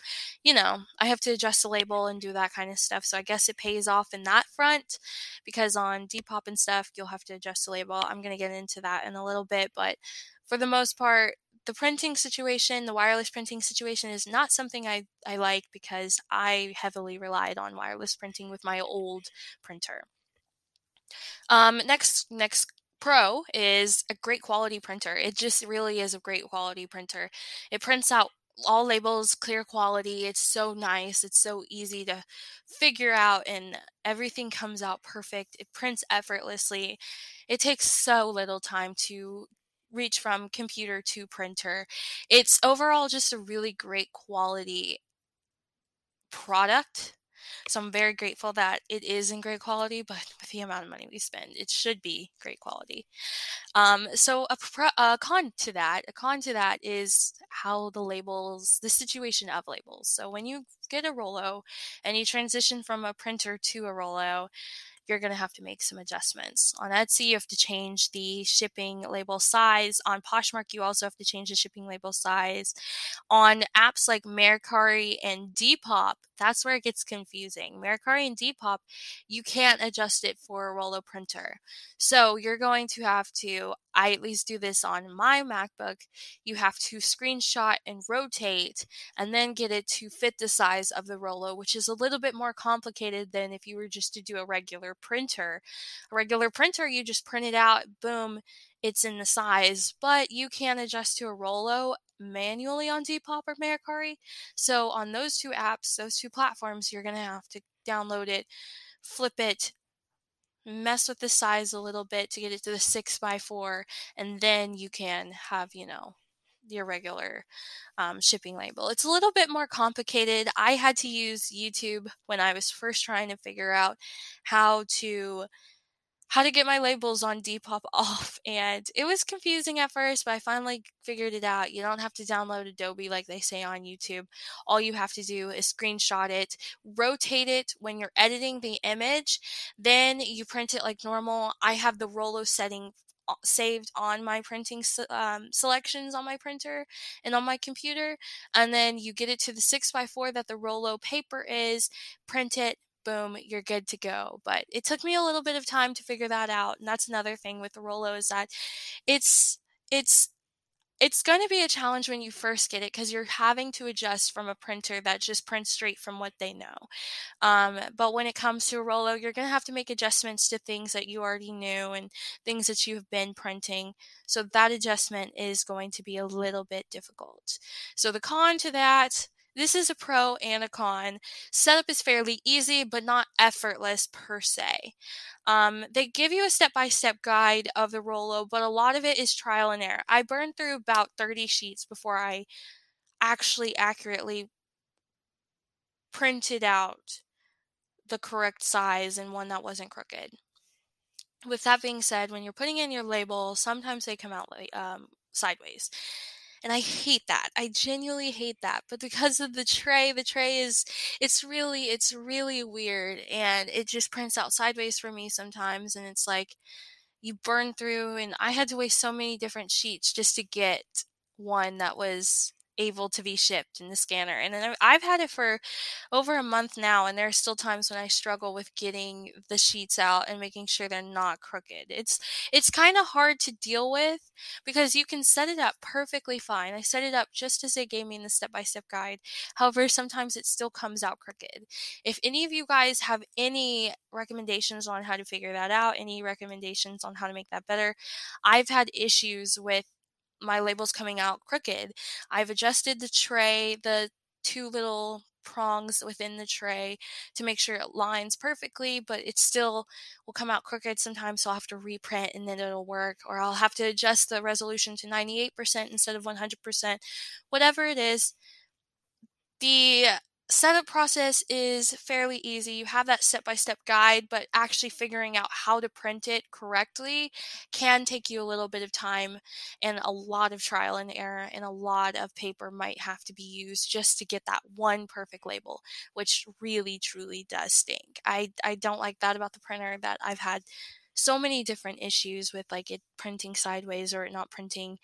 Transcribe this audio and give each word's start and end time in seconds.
you 0.42 0.54
know 0.54 0.78
i 0.98 1.06
have 1.06 1.20
to 1.20 1.30
adjust 1.32 1.62
the 1.62 1.68
label 1.68 2.06
and 2.06 2.20
do 2.20 2.32
that 2.32 2.52
kind 2.52 2.70
of 2.70 2.78
stuff 2.78 3.04
so 3.04 3.18
i 3.18 3.22
guess 3.22 3.48
it 3.48 3.56
pays 3.56 3.86
off 3.88 4.14
in 4.14 4.22
that 4.24 4.46
front 4.54 4.98
because 5.44 5.76
on 5.76 6.06
depop 6.06 6.42
and 6.46 6.58
stuff 6.58 6.90
you'll 6.96 7.06
have 7.06 7.24
to 7.24 7.34
adjust 7.34 7.66
the 7.66 7.72
label 7.72 8.02
i'm 8.06 8.22
going 8.22 8.36
to 8.36 8.38
get 8.42 8.50
into 8.52 8.80
that 8.80 9.06
in 9.06 9.14
a 9.14 9.24
little 9.24 9.44
bit 9.44 9.72
but 9.74 9.96
for 10.46 10.56
the 10.58 10.66
most 10.66 10.96
part 10.98 11.34
the 11.66 11.74
printing 11.74 12.14
situation, 12.14 12.86
the 12.86 12.94
wireless 12.94 13.28
printing 13.28 13.60
situation 13.60 14.08
is 14.08 14.24
not 14.24 14.52
something 14.52 14.86
I, 14.86 15.06
I 15.26 15.34
like 15.36 15.64
because 15.72 16.20
I 16.30 16.74
heavily 16.76 17.18
relied 17.18 17.58
on 17.58 17.74
wireless 17.74 18.14
printing 18.14 18.50
with 18.50 18.62
my 18.64 18.78
old 18.78 19.24
printer. 19.64 20.04
Um, 21.48 21.80
next, 21.86 22.30
next 22.30 22.72
Pro 23.00 23.42
is 23.54 24.04
a 24.10 24.14
great 24.22 24.42
quality 24.42 24.80
printer. 24.80 25.14
It 25.16 25.36
just 25.36 25.64
really 25.66 26.00
is 26.00 26.14
a 26.14 26.18
great 26.18 26.44
quality 26.44 26.86
printer. 26.86 27.30
It 27.70 27.80
prints 27.82 28.10
out 28.10 28.30
all 28.66 28.86
labels, 28.86 29.34
clear 29.34 29.64
quality. 29.64 30.26
It's 30.26 30.40
so 30.40 30.72
nice. 30.72 31.22
It's 31.24 31.38
so 31.38 31.62
easy 31.70 32.04
to 32.06 32.24
figure 32.66 33.12
out, 33.12 33.42
and 33.46 33.78
everything 34.04 34.50
comes 34.50 34.82
out 34.82 35.02
perfect. 35.02 35.56
It 35.60 35.68
prints 35.74 36.04
effortlessly. 36.10 36.98
It 37.48 37.60
takes 37.60 37.90
so 37.90 38.30
little 38.30 38.60
time 38.60 38.94
to 39.08 39.46
reach 39.92 40.18
from 40.20 40.48
computer 40.48 41.02
to 41.02 41.26
printer. 41.26 41.86
It's 42.30 42.58
overall 42.64 43.08
just 43.08 43.32
a 43.32 43.38
really 43.38 43.72
great 43.72 44.12
quality 44.12 45.00
product 46.30 47.14
so 47.68 47.80
I'm 47.80 47.92
very 47.92 48.12
grateful 48.12 48.52
that 48.54 48.80
it 48.88 49.04
is 49.04 49.30
in 49.30 49.40
great 49.40 49.60
quality, 49.60 50.02
but 50.02 50.16
with 50.40 50.50
the 50.50 50.60
amount 50.60 50.84
of 50.84 50.90
money 50.90 51.08
we 51.10 51.18
spend, 51.18 51.52
it 51.56 51.70
should 51.70 52.02
be 52.02 52.30
great 52.40 52.60
quality. 52.60 53.06
Um, 53.74 54.08
so 54.14 54.46
a, 54.50 54.56
pro- 54.56 54.88
a 54.98 55.18
con 55.20 55.52
to 55.58 55.72
that, 55.72 56.02
a 56.08 56.12
con 56.12 56.40
to 56.42 56.52
that 56.52 56.78
is 56.82 57.34
how 57.48 57.90
the 57.90 58.02
labels, 58.02 58.78
the 58.82 58.88
situation 58.88 59.48
of 59.48 59.64
labels. 59.66 60.08
So 60.08 60.30
when 60.30 60.46
you 60.46 60.64
get 60.88 61.06
a 61.06 61.12
Rollo 61.12 61.64
and 62.04 62.16
you 62.16 62.24
transition 62.24 62.82
from 62.82 63.04
a 63.04 63.14
printer 63.14 63.58
to 63.60 63.86
a 63.86 63.92
Rollo, 63.92 64.48
you're 65.08 65.18
going 65.18 65.32
to 65.32 65.38
have 65.38 65.52
to 65.54 65.62
make 65.62 65.82
some 65.82 65.98
adjustments. 65.98 66.74
On 66.78 66.90
Etsy, 66.90 67.26
you 67.26 67.34
have 67.34 67.46
to 67.46 67.56
change 67.56 68.10
the 68.10 68.44
shipping 68.44 69.08
label 69.08 69.38
size. 69.38 70.00
On 70.06 70.20
Poshmark, 70.20 70.72
you 70.72 70.82
also 70.82 71.06
have 71.06 71.16
to 71.16 71.24
change 71.24 71.48
the 71.48 71.54
shipping 71.54 71.86
label 71.86 72.12
size. 72.12 72.74
On 73.30 73.62
apps 73.76 74.08
like 74.08 74.24
Mercari 74.24 75.16
and 75.22 75.50
Depop, 75.50 76.14
that's 76.38 76.64
where 76.64 76.76
it 76.76 76.84
gets 76.84 77.04
confusing. 77.04 77.80
Mercari 77.82 78.26
and 78.26 78.36
Depop, 78.36 78.78
you 79.28 79.42
can't 79.42 79.82
adjust 79.82 80.24
it 80.24 80.38
for 80.38 80.68
a 80.68 80.74
Rollo 80.74 81.00
printer. 81.00 81.60
So 81.98 82.36
you're 82.36 82.58
going 82.58 82.88
to 82.88 83.02
have 83.02 83.32
to, 83.34 83.74
I 83.94 84.12
at 84.12 84.22
least 84.22 84.46
do 84.46 84.58
this 84.58 84.84
on 84.84 85.14
my 85.14 85.42
MacBook, 85.42 86.02
you 86.44 86.56
have 86.56 86.78
to 86.80 86.98
screenshot 86.98 87.76
and 87.86 88.02
rotate 88.08 88.86
and 89.16 89.32
then 89.32 89.54
get 89.54 89.70
it 89.70 89.86
to 89.88 90.10
fit 90.10 90.34
the 90.38 90.48
size 90.48 90.90
of 90.90 91.06
the 91.06 91.18
Rollo, 91.18 91.54
which 91.54 91.74
is 91.74 91.88
a 91.88 91.94
little 91.94 92.20
bit 92.20 92.34
more 92.34 92.52
complicated 92.52 93.32
than 93.32 93.52
if 93.52 93.66
you 93.66 93.76
were 93.76 93.88
just 93.88 94.12
to 94.14 94.22
do 94.22 94.36
a 94.36 94.44
regular 94.44 94.94
printer. 95.00 95.62
A 96.10 96.14
regular 96.14 96.50
printer, 96.50 96.86
you 96.86 97.04
just 97.04 97.24
print 97.24 97.46
it 97.46 97.54
out, 97.54 97.84
boom, 98.02 98.40
it's 98.86 99.04
in 99.04 99.18
the 99.18 99.26
size, 99.26 99.94
but 100.00 100.30
you 100.30 100.48
can 100.48 100.78
adjust 100.78 101.18
to 101.18 101.26
a 101.26 101.34
Rollo 101.34 101.96
manually 102.20 102.88
on 102.88 103.04
Depop 103.04 103.42
or 103.46 103.54
Mercari. 103.56 104.14
So 104.54 104.90
on 104.90 105.12
those 105.12 105.36
two 105.36 105.50
apps, 105.50 105.96
those 105.96 106.16
two 106.16 106.30
platforms, 106.30 106.92
you're 106.92 107.02
going 107.02 107.16
to 107.16 107.20
have 107.20 107.48
to 107.48 107.60
download 107.86 108.28
it, 108.28 108.46
flip 109.02 109.34
it, 109.38 109.72
mess 110.64 111.08
with 111.08 111.20
the 111.20 111.28
size 111.28 111.72
a 111.72 111.80
little 111.80 112.04
bit 112.04 112.30
to 112.30 112.40
get 112.40 112.52
it 112.52 112.62
to 112.62 112.70
the 112.70 112.78
6 112.78 113.18
by 113.18 113.38
4 113.38 113.84
and 114.16 114.40
then 114.40 114.74
you 114.74 114.90
can 114.90 115.32
have, 115.50 115.70
you 115.74 115.86
know, 115.86 116.14
your 116.68 116.84
regular 116.84 117.44
um, 117.98 118.20
shipping 118.20 118.56
label. 118.56 118.88
It's 118.88 119.04
a 119.04 119.10
little 119.10 119.30
bit 119.32 119.48
more 119.48 119.68
complicated. 119.68 120.48
I 120.56 120.72
had 120.72 120.96
to 120.98 121.08
use 121.08 121.52
YouTube 121.54 122.08
when 122.26 122.40
I 122.40 122.52
was 122.52 122.70
first 122.70 123.04
trying 123.04 123.28
to 123.28 123.36
figure 123.36 123.72
out 123.72 123.96
how 124.44 124.84
to 124.98 125.46
how 126.28 126.42
to 126.42 126.50
get 126.50 126.66
my 126.66 126.78
labels 126.78 127.22
on 127.22 127.40
Depop 127.40 127.82
off. 127.92 128.38
And 128.46 128.86
it 128.94 129.04
was 129.04 129.24
confusing 129.24 129.78
at 129.78 129.92
first, 129.92 130.24
but 130.24 130.34
I 130.34 130.38
finally 130.38 130.82
figured 131.02 131.34
it 131.34 131.44
out. 131.44 131.72
You 131.72 131.82
don't 131.82 132.00
have 132.00 132.12
to 132.14 132.24
download 132.24 132.68
Adobe 132.68 133.08
like 133.08 133.26
they 133.26 133.40
say 133.40 133.62
on 133.62 133.82
YouTube. 133.82 134.26
All 134.66 134.80
you 134.80 134.94
have 134.94 135.12
to 135.14 135.22
do 135.22 135.50
is 135.50 135.72
screenshot 135.72 136.30
it, 136.30 136.56
rotate 136.84 137.48
it 137.48 137.72
when 137.78 137.98
you're 137.98 138.12
editing 138.16 138.60
the 138.60 138.78
image, 138.82 139.40
then 139.78 140.20
you 140.20 140.44
print 140.44 140.74
it 140.74 140.82
like 140.82 141.04
normal. 141.04 141.52
I 141.62 141.74
have 141.74 141.98
the 141.98 142.08
Rollo 142.08 142.44
setting 142.44 142.92
saved 143.44 143.90
on 143.96 144.22
my 144.22 144.40
printing 144.40 144.84
um, 145.10 145.48
selections 145.52 146.14
on 146.14 146.24
my 146.24 146.36
printer 146.36 146.86
and 147.24 147.34
on 147.34 147.44
my 147.44 147.56
computer 147.56 148.16
and 148.54 148.72
then 148.72 148.98
you 148.98 149.12
get 149.12 149.28
it 149.28 149.40
to 149.40 149.52
the 149.52 149.60
6x4 149.60 150.32
that 150.32 150.46
the 150.46 150.56
Rollo 150.56 150.96
paper 150.98 151.44
is 151.48 151.90
print 152.28 152.56
it 152.56 152.76
boom, 153.06 153.38
you're 153.42 153.62
good 153.62 153.88
to 153.88 153.98
go. 153.98 154.40
But 154.44 154.66
it 154.70 154.84
took 154.84 155.04
me 155.04 155.14
a 155.16 155.22
little 155.22 155.42
bit 155.44 155.56
of 155.56 155.66
time 155.66 155.94
to 155.94 156.04
figure 156.04 156.28
that 156.28 156.50
out. 156.50 156.78
And 156.80 156.88
that's 156.88 157.08
another 157.08 157.36
thing 157.36 157.60
with 157.62 157.74
the 157.74 157.82
Rollo 157.82 158.14
is 158.14 158.28
that 158.28 158.50
it's 159.06 159.58
it's 159.92 160.30
it's 161.00 161.22
going 161.22 161.42
to 161.42 161.48
be 161.50 161.62
a 161.62 161.68
challenge 161.68 162.08
when 162.08 162.22
you 162.22 162.30
first 162.30 162.70
get 162.70 162.82
it 162.82 162.92
because 162.92 163.12
you're 163.12 163.24
having 163.24 163.70
to 163.72 163.86
adjust 163.86 164.32
from 164.32 164.48
a 164.48 164.54
printer 164.54 165.00
that 165.02 165.20
just 165.20 165.46
prints 165.46 165.70
straight 165.70 165.98
from 165.98 166.18
what 166.18 166.32
they 166.40 166.54
know. 166.54 166.74
Um, 167.42 167.78
but 167.96 168.14
when 168.14 168.26
it 168.26 168.34
comes 168.34 168.66
to 168.66 168.78
a 168.78 168.82
Rollo, 168.82 169.14
you're 169.14 169.32
going 169.32 169.46
to 169.46 169.52
have 169.52 169.64
to 169.64 169.72
make 169.72 169.90
adjustments 169.90 170.48
to 170.48 170.58
things 170.58 170.92
that 170.92 171.08
you 171.08 171.22
already 171.22 171.52
knew 171.52 171.92
and 171.92 172.10
things 172.44 172.66
that 172.68 172.86
you've 172.86 173.10
been 173.10 173.34
printing. 173.34 173.92
So 174.26 174.42
that 174.52 174.72
adjustment 174.72 175.32
is 175.36 175.64
going 175.64 175.90
to 175.92 176.02
be 176.02 176.16
a 176.16 176.26
little 176.26 176.64
bit 176.64 176.86
difficult. 176.90 177.58
So 177.94 178.10
the 178.12 178.20
con 178.20 178.58
to 178.58 178.70
that 178.72 179.28
this 179.56 179.74
is 179.74 179.90
a 179.90 179.94
pro 179.94 180.36
and 180.36 180.62
a 180.62 180.68
con. 180.68 181.18
Setup 181.50 181.86
is 181.88 182.02
fairly 182.02 182.40
easy, 182.44 182.84
but 182.84 183.02
not 183.04 183.26
effortless 183.38 184.06
per 184.12 184.40
se. 184.40 184.92
Um, 185.46 185.86
they 185.92 186.06
give 186.06 186.32
you 186.32 186.44
a 186.46 186.50
step 186.50 186.72
by 186.74 186.88
step 186.88 187.22
guide 187.22 187.68
of 187.74 187.90
the 187.90 188.02
Rollo, 188.02 188.44
but 188.44 188.62
a 188.62 188.68
lot 188.68 188.96
of 188.96 189.04
it 189.04 189.18
is 189.18 189.34
trial 189.34 189.70
and 189.70 189.82
error. 189.82 190.02
I 190.08 190.22
burned 190.22 190.56
through 190.56 190.76
about 190.76 191.10
30 191.16 191.46
sheets 191.46 191.84
before 191.84 192.18
I 192.18 192.44
actually 193.20 193.76
accurately 193.76 194.50
printed 196.12 196.64
out 196.64 197.20
the 198.08 198.18
correct 198.18 198.62
size 198.62 199.18
and 199.18 199.32
one 199.32 199.48
that 199.48 199.64
wasn't 199.64 199.90
crooked. 199.90 200.32
With 201.46 201.62
that 201.64 201.82
being 201.82 202.02
said, 202.02 202.30
when 202.30 202.42
you're 202.42 202.52
putting 202.52 202.78
in 202.78 202.90
your 202.90 203.02
label, 203.02 203.54
sometimes 203.54 204.04
they 204.04 204.16
come 204.16 204.32
out 204.32 204.48
um, 204.72 205.08
sideways. 205.32 205.90
And 206.66 206.72
I 206.72 206.80
hate 206.80 207.22
that. 207.28 207.50
I 207.56 207.68
genuinely 207.72 208.32
hate 208.32 208.56
that. 208.60 208.80
But 208.90 208.98
because 208.98 209.38
of 209.38 209.52
the 209.54 209.64
tray, 209.64 210.10
the 210.10 210.24
tray 210.24 210.58
is, 210.58 210.84
it's 211.20 211.44
really, 211.44 211.84
it's 211.84 212.12
really 212.12 212.64
weird. 212.64 213.20
And 213.30 213.68
it 213.68 213.86
just 213.86 214.10
prints 214.10 214.36
out 214.36 214.52
sideways 214.52 214.98
for 214.98 215.12
me 215.12 215.28
sometimes. 215.28 215.94
And 215.94 216.08
it's 216.08 216.26
like, 216.26 216.56
you 217.22 217.34
burn 217.44 217.72
through, 217.74 218.16
and 218.16 218.34
I 218.40 218.50
had 218.52 218.68
to 218.70 218.76
waste 218.76 219.00
so 219.00 219.12
many 219.12 219.38
different 219.38 219.70
sheets 219.70 220.12
just 220.12 220.34
to 220.36 220.42
get 220.44 220.82
one 221.36 221.78
that 221.78 221.96
was 221.96 222.52
able 222.78 223.08
to 223.10 223.22
be 223.22 223.36
shipped 223.36 223.80
in 223.80 223.88
the 223.88 223.96
scanner. 223.96 224.38
And 224.38 224.52
then 224.54 224.74
I've 224.80 225.02
had 225.02 225.20
it 225.20 225.30
for 225.30 225.58
over 226.12 226.36
a 226.36 226.42
month 226.42 226.76
now, 226.76 227.06
and 227.06 227.16
there 227.16 227.26
are 227.28 227.32
still 227.32 227.56
times 227.56 227.90
when 227.90 227.98
I 227.98 228.08
struggle 228.08 228.54
with 228.54 228.74
getting 228.74 229.30
the 229.48 229.58
sheets 229.58 229.98
out 229.98 230.28
and 230.28 230.40
making 230.40 230.66
sure 230.66 230.88
they're 230.88 231.02
not 231.02 231.40
crooked. 231.40 231.86
It's 231.88 232.18
it's 232.52 232.70
kind 232.70 232.96
of 232.96 233.06
hard 233.08 233.40
to 233.40 233.52
deal 233.52 233.90
with 233.90 234.20
because 234.64 234.94
you 234.94 235.04
can 235.04 235.24
set 235.24 235.48
it 235.48 235.58
up 235.58 235.74
perfectly 235.82 236.38
fine. 236.38 236.74
I 236.74 236.80
set 236.82 237.02
it 237.02 237.14
up 237.14 237.28
just 237.32 237.64
as 237.64 237.74
they 237.74 237.86
gave 237.86 238.06
me 238.06 238.16
in 238.16 238.22
the 238.22 238.28
step-by-step 238.30 238.84
guide. 238.90 239.20
However, 239.56 239.88
sometimes 239.88 240.36
it 240.36 240.46
still 240.46 240.70
comes 240.70 241.02
out 241.02 241.18
crooked. 241.18 241.64
If 242.04 242.18
any 242.22 242.44
of 242.44 242.52
you 242.52 242.66
guys 242.66 243.00
have 243.00 243.22
any 243.36 243.94
recommendations 244.12 244.86
on 244.88 245.04
how 245.04 245.16
to 245.16 245.24
figure 245.24 245.52
that 245.52 245.70
out, 245.70 245.94
any 245.98 246.22
recommendations 246.22 247.04
on 247.04 247.14
how 247.16 247.26
to 247.28 247.34
make 247.34 247.50
that 247.50 247.66
better, 247.66 247.94
I've 248.44 248.68
had 248.68 248.90
issues 248.94 249.58
with 249.58 249.84
my 250.40 250.60
labels 250.60 250.92
coming 250.92 251.20
out 251.20 251.40
crooked. 251.40 251.92
I've 252.30 252.50
adjusted 252.50 253.00
the 253.00 253.08
tray, 253.08 253.76
the 253.82 254.10
two 254.44 254.68
little 254.68 255.22
prongs 255.44 256.02
within 256.04 256.36
the 256.36 256.46
tray 256.46 256.98
to 257.36 257.44
make 257.44 257.58
sure 257.58 257.76
it 257.76 257.94
lines 257.94 258.36
perfectly, 258.36 259.00
but 259.00 259.20
it 259.20 259.38
still 259.38 259.86
will 260.26 260.32
come 260.34 260.50
out 260.50 260.64
crooked 260.64 260.98
sometimes. 260.98 261.42
So 261.42 261.50
I'll 261.50 261.54
have 261.54 261.66
to 261.68 261.76
reprint 261.78 262.32
and 262.34 262.48
then 262.48 262.60
it'll 262.60 262.84
work, 262.84 263.18
or 263.28 263.38
I'll 263.40 263.54
have 263.54 263.74
to 263.76 263.84
adjust 263.84 264.28
the 264.28 264.42
resolution 264.42 264.96
to 264.96 265.06
98% 265.08 265.90
instead 265.90 266.16
of 266.16 266.24
100%. 266.24 266.98
Whatever 267.50 267.84
it 267.86 267.98
is, 267.98 268.34
the 269.60 270.06
setup 270.48 270.86
process 270.86 271.42
is 271.48 271.92
fairly 271.92 272.38
easy. 272.38 272.74
You 272.74 272.84
have 272.86 273.06
that 273.06 273.24
step 273.24 273.44
by 273.44 273.54
step 273.54 273.78
guide, 273.86 274.28
but 274.30 274.46
actually 274.54 274.90
figuring 274.90 275.36
out 275.36 275.48
how 275.50 275.80
to 275.80 275.88
print 275.88 276.28
it 276.28 276.50
correctly 276.52 277.32
can 277.72 278.04
take 278.04 278.30
you 278.30 278.40
a 278.40 278.44
little 278.44 278.68
bit 278.68 278.82
of 278.82 278.92
time 278.92 279.38
and 279.82 279.98
a 280.02 280.10
lot 280.12 280.52
of 280.52 280.62
trial 280.62 280.96
and 280.96 281.12
error, 281.14 281.48
and 281.52 281.64
a 281.64 281.70
lot 281.70 282.14
of 282.16 282.34
paper 282.34 282.70
might 282.70 283.00
have 283.00 283.24
to 283.24 283.32
be 283.34 283.42
used 283.42 283.90
just 283.90 284.18
to 284.18 284.24
get 284.24 284.42
that 284.46 284.62
one 284.74 285.06
perfect 285.06 285.46
label, 285.46 285.80
which 286.14 286.46
really 286.60 286.98
truly 286.98 287.44
does 287.48 287.72
stink. 287.72 288.20
I, 288.24 288.52
I 288.62 288.76
don't 288.76 289.00
like 289.00 289.18
that 289.20 289.36
about 289.36 289.52
the 289.52 289.60
printer 289.60 289.98
that 290.02 290.18
I've 290.24 290.38
had 290.40 290.62
so 291.18 291.38
many 291.38 291.64
different 291.64 291.98
issues 292.02 292.52
with 292.52 292.66
like 292.70 292.90
it 292.90 293.00
printing 293.16 293.54
sideways 293.54 294.12
or 294.12 294.24
it 294.26 294.32
not 294.34 294.50
printing 294.50 294.98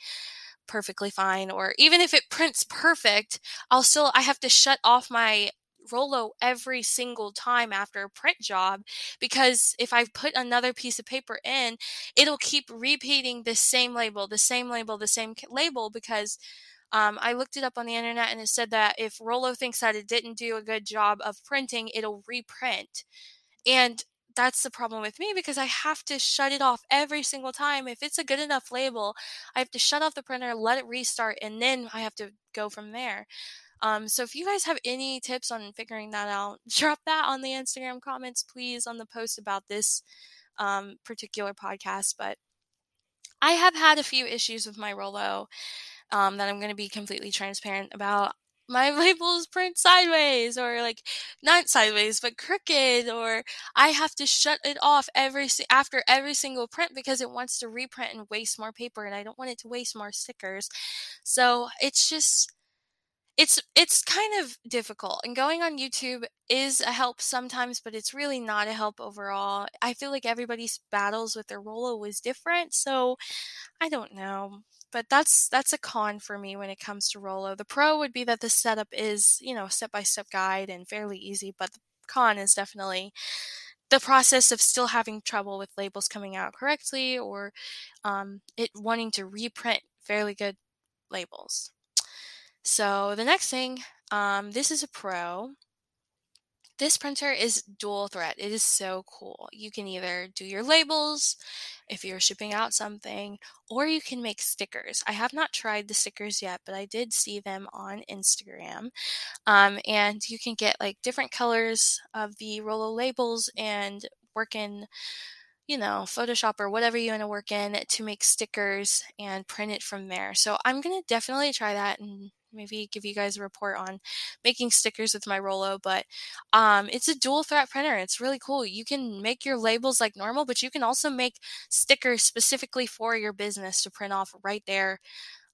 perfectly 0.73 1.11
fine 1.11 1.50
or 1.50 1.75
even 1.76 2.00
if 2.00 2.14
it 2.14 2.31
prints 2.31 2.64
perfect 2.64 3.38
i'll 3.71 3.83
still 3.83 4.11
i 4.14 4.23
have 4.23 4.41
to 4.41 4.49
shut 4.49 4.79
off 4.83 5.11
my 5.11 5.50
Rollo 5.91 6.33
every 6.41 6.83
single 6.83 7.33
time 7.33 7.73
after 7.73 8.05
a 8.05 8.09
print 8.11 8.37
job 8.41 8.82
because 9.21 9.75
if 9.78 9.93
I 9.93 10.04
put 10.15 10.32
another 10.35 10.73
piece 10.73 11.00
of 11.00 11.06
paper 11.06 11.39
in, 11.45 11.76
it'll 12.17 12.39
keep 12.39 12.67
repeating 12.73 13.43
the 13.43 13.56
same 13.56 13.95
label, 13.95 14.28
the 14.28 14.39
same 14.39 14.71
label, 14.71 14.97
the 14.97 15.08
same 15.08 15.35
label 15.50 15.91
because 15.91 16.39
um, 16.93 17.19
I 17.21 17.32
looked 17.32 17.56
it 17.56 17.65
up 17.65 17.78
on 17.78 17.87
the 17.87 17.97
internet 17.97 18.28
and 18.30 18.41
it 18.41 18.49
said 18.49 18.71
that 18.71 18.95
if 18.99 19.19
Rollo 19.21 19.54
thinks 19.54 19.80
that 19.80 19.97
it 19.97 20.06
didn't 20.06 20.39
do 20.39 20.56
a 20.56 20.63
good 20.63 20.87
job 20.87 21.19
of 21.25 21.43
printing, 21.45 21.89
it'll 21.95 22.23
reprint. 22.28 23.04
And 23.67 24.04
that's 24.34 24.62
the 24.62 24.71
problem 24.71 25.02
with 25.02 25.18
me 25.18 25.32
because 25.34 25.58
I 25.58 25.66
have 25.66 26.02
to 26.04 26.18
shut 26.18 26.52
it 26.52 26.62
off 26.62 26.82
every 26.90 27.23
single 27.23 27.52
time. 27.52 27.88
If 27.88 28.02
it's 28.02 28.18
a 28.18 28.25
good 28.25 28.40
enough 28.40 28.73
label, 28.73 29.14
I 29.54 29.60
have 29.60 29.71
to 29.73 29.78
shut 29.78 30.02
off 30.02 30.14
the 30.14 30.23
printer, 30.23 30.54
let 30.54 30.78
it 30.78 30.86
restart, 30.86 31.38
and 31.42 31.60
then 31.60 31.88
I 31.92 32.00
have 32.00 32.14
to 32.16 32.32
go 32.54 32.68
from 32.68 32.92
there. 32.92 33.26
Um, 33.82 34.08
so 34.08 34.23
if 34.23 34.34
you 34.34 34.47
guys 34.47 34.64
have 34.64 34.78
any 34.84 35.18
tips 35.21 35.50
on 35.50 35.73
figuring 35.73 36.10
that 36.10 36.28
out, 36.28 36.60
drop 36.68 37.00
that 37.06 37.25
on 37.26 37.42
the 37.42 37.50
Instagram 37.50 38.00
comments, 38.00 38.42
please, 38.42 38.86
on 38.86 38.99
the 38.99 39.06
post 39.06 39.38
about 39.38 39.64
this 39.68 40.02
um, 40.58 40.97
particular 41.04 41.52
podcast. 41.52 42.14
But 42.18 42.38
I 43.40 43.52
have 43.52 43.75
had 43.75 43.99
a 43.99 44.04
few 44.04 44.25
issues 44.25 44.66
with 44.66 44.78
my 44.78 44.92
Rollo 44.92 45.49
um, 46.12 46.36
that 46.36 46.49
I'm 46.49 46.58
going 46.58 46.71
to 46.71 46.76
be 46.76 46.88
completely 46.88 47.32
transparent 47.32 47.92
about 47.92 48.34
my 48.73 48.91
labels 48.91 49.47
print 49.47 49.78
sideways 49.78 50.58
or 50.58 50.80
like 50.82 51.02
not 51.43 51.69
sideways 51.69 52.21
but 52.21 52.37
crooked 52.39 53.08
or 53.08 53.43
i 53.76 53.89
have 53.89 54.15
to 54.15 54.26
shut 54.26 54.58
it 54.65 54.78
off 54.82 55.08
every 55.15 55.49
after 55.71 56.02
every 56.08 56.35
single 56.35 56.69
print 56.69 56.93
because 56.95 57.21
it 57.21 57.30
wants 57.30 57.58
to 57.58 57.69
reprint 57.69 58.15
and 58.15 58.26
waste 58.30 58.58
more 58.58 58.73
paper 58.73 59.04
and 59.04 59.15
i 59.15 59.23
don't 59.23 59.39
want 59.39 59.50
it 59.50 59.58
to 59.58 59.69
waste 59.69 59.97
more 59.97 60.13
stickers. 60.13 60.69
So 61.25 61.69
it's 61.80 62.08
just 62.08 62.52
it's 63.39 63.61
it's 63.75 64.02
kind 64.02 64.45
of 64.45 64.58
difficult 64.69 65.21
and 65.25 65.35
going 65.35 65.63
on 65.63 65.78
youtube 65.78 66.25
is 66.50 66.80
a 66.82 66.93
help 66.93 67.21
sometimes 67.21 67.80
but 67.80 67.95
it's 67.95 68.13
really 68.15 68.41
not 68.41 68.69
a 68.69 68.73
help 68.75 69.00
overall. 69.00 69.67
I 69.80 69.95
feel 69.95 70.11
like 70.11 70.26
everybody's 70.26 70.80
battles 70.91 71.35
with 71.37 71.47
their 71.49 71.61
Rollo 71.61 71.97
was 71.97 72.21
different 72.21 72.75
so 72.75 73.17
i 73.80 73.89
don't 73.89 74.15
know 74.15 74.61
but 74.93 75.07
that's 75.11 75.49
that's 75.49 75.73
a 75.73 75.78
con 75.78 76.19
for 76.21 76.39
me 76.39 76.57
when 76.57 76.71
it 76.71 76.78
comes 76.81 77.09
to 77.11 77.19
Rollo. 77.21 77.55
The 77.55 77.65
pro 77.65 77.99
would 77.99 78.13
be 78.13 78.25
that 78.25 78.41
the 78.41 78.50
setup 78.50 78.89
is, 78.93 79.39
you 79.41 79.55
know, 79.55 79.69
step 79.69 79.91
by 79.93 80.02
step 80.02 80.28
guide 80.31 80.71
and 80.71 80.89
fairly 80.89 81.19
easy, 81.19 81.55
but 81.59 81.73
the 81.73 81.81
con 82.07 82.39
is 82.39 82.55
definitely 82.55 83.13
the 83.91 84.00
process 84.00 84.52
of 84.52 84.61
still 84.61 84.89
having 84.89 85.21
trouble 85.23 85.59
with 85.59 85.71
labels 85.76 86.09
coming 86.09 86.37
out 86.37 86.55
correctly 86.55 87.19
or 87.19 87.52
um, 88.05 88.41
it 88.57 88.71
wanting 88.75 89.11
to 89.13 89.26
reprint 89.26 89.81
fairly 90.02 90.35
good 90.35 90.57
labels. 91.11 91.73
So 92.65 93.15
the 93.17 93.25
next 93.25 93.50
thing, 93.50 93.81
um, 94.11 94.52
this 94.52 94.71
is 94.71 94.83
a 94.83 94.89
pro. 94.89 95.50
This 96.78 96.99
printer 96.99 97.30
is 97.30 97.63
dual 97.63 98.08
thread. 98.08 98.35
It 98.39 98.50
is 98.50 98.63
so 98.63 99.04
cool. 99.06 99.49
You 99.52 99.71
can 99.71 99.87
either 99.87 100.28
do 100.35 100.45
your 100.45 100.63
labels 100.63 101.37
if 101.89 102.04
you're 102.04 102.21
shipping 102.21 102.52
out 102.52 102.73
something, 102.75 103.39
or 103.71 103.87
you 103.87 104.00
can 104.00 104.23
make 104.23 104.41
stickers. 104.41 105.02
I 105.06 105.13
have 105.13 105.32
not 105.32 105.52
tried 105.52 105.87
the 105.89 105.95
stickers 105.95 106.43
yet, 106.43 106.61
but 106.67 106.75
I 106.75 106.87
did 106.87 107.13
see 107.13 107.41
them 107.41 107.69
on 107.73 108.02
Instagram. 108.11 108.91
Um, 109.47 109.78
and 109.87 110.23
you 110.28 110.39
can 110.39 110.54
get 110.54 110.76
like 110.80 110.99
different 111.02 111.30
colors 111.32 112.00
of 112.15 112.37
the 112.39 112.61
Rollo 112.61 112.93
labels 112.93 113.50
and 113.56 114.04
work 114.35 114.54
in 114.54 114.87
you 115.69 115.78
know, 115.78 116.04
Photoshop 116.06 116.54
or 116.61 116.69
whatever 116.71 116.99
you 116.99 117.11
want 117.11 117.23
to 117.23 117.28
work 117.28 117.52
in 117.52 117.76
to 117.89 118.02
make 118.02 118.25
stickers 118.25 119.02
and 119.19 119.47
print 119.47 119.73
it 119.73 119.82
from 119.82 120.08
there. 120.08 120.35
So 120.35 120.58
I'm 120.65 120.80
going 120.80 121.00
to 121.00 121.06
definitely 121.06 121.52
try 121.52 121.75
that 121.75 122.00
and 122.00 122.30
maybe 122.52 122.88
give 122.93 123.04
you 123.04 123.15
guys 123.15 123.36
a 123.36 123.43
report 123.43 123.76
on 123.78 124.00
making 124.45 124.71
stickers 124.71 125.15
with 125.15 125.26
my 125.26 125.38
Rollo, 125.38 125.78
But 125.82 126.04
um, 126.52 126.88
it's 126.93 127.08
a 127.08 127.19
dual 127.19 127.43
threat 127.43 127.71
printer. 127.71 127.97
It's 127.97 128.21
really 128.21 128.38
cool. 128.38 128.65
You 128.67 128.84
can 128.84 129.23
make 129.23 129.45
your 129.45 129.58
labels 129.58 130.00
like 130.00 130.17
normal, 130.17 130.45
but 130.45 130.62
you 130.62 130.71
can 130.71 130.82
also 130.82 131.10
make 131.10 131.36
stickers 131.69 132.23
specifically 132.23 132.86
for 132.86 133.17
your 133.17 133.32
business 133.32 133.82
to 133.82 133.91
print 133.91 134.12
off 134.12 134.34
right 134.43 134.62
there. 134.67 134.99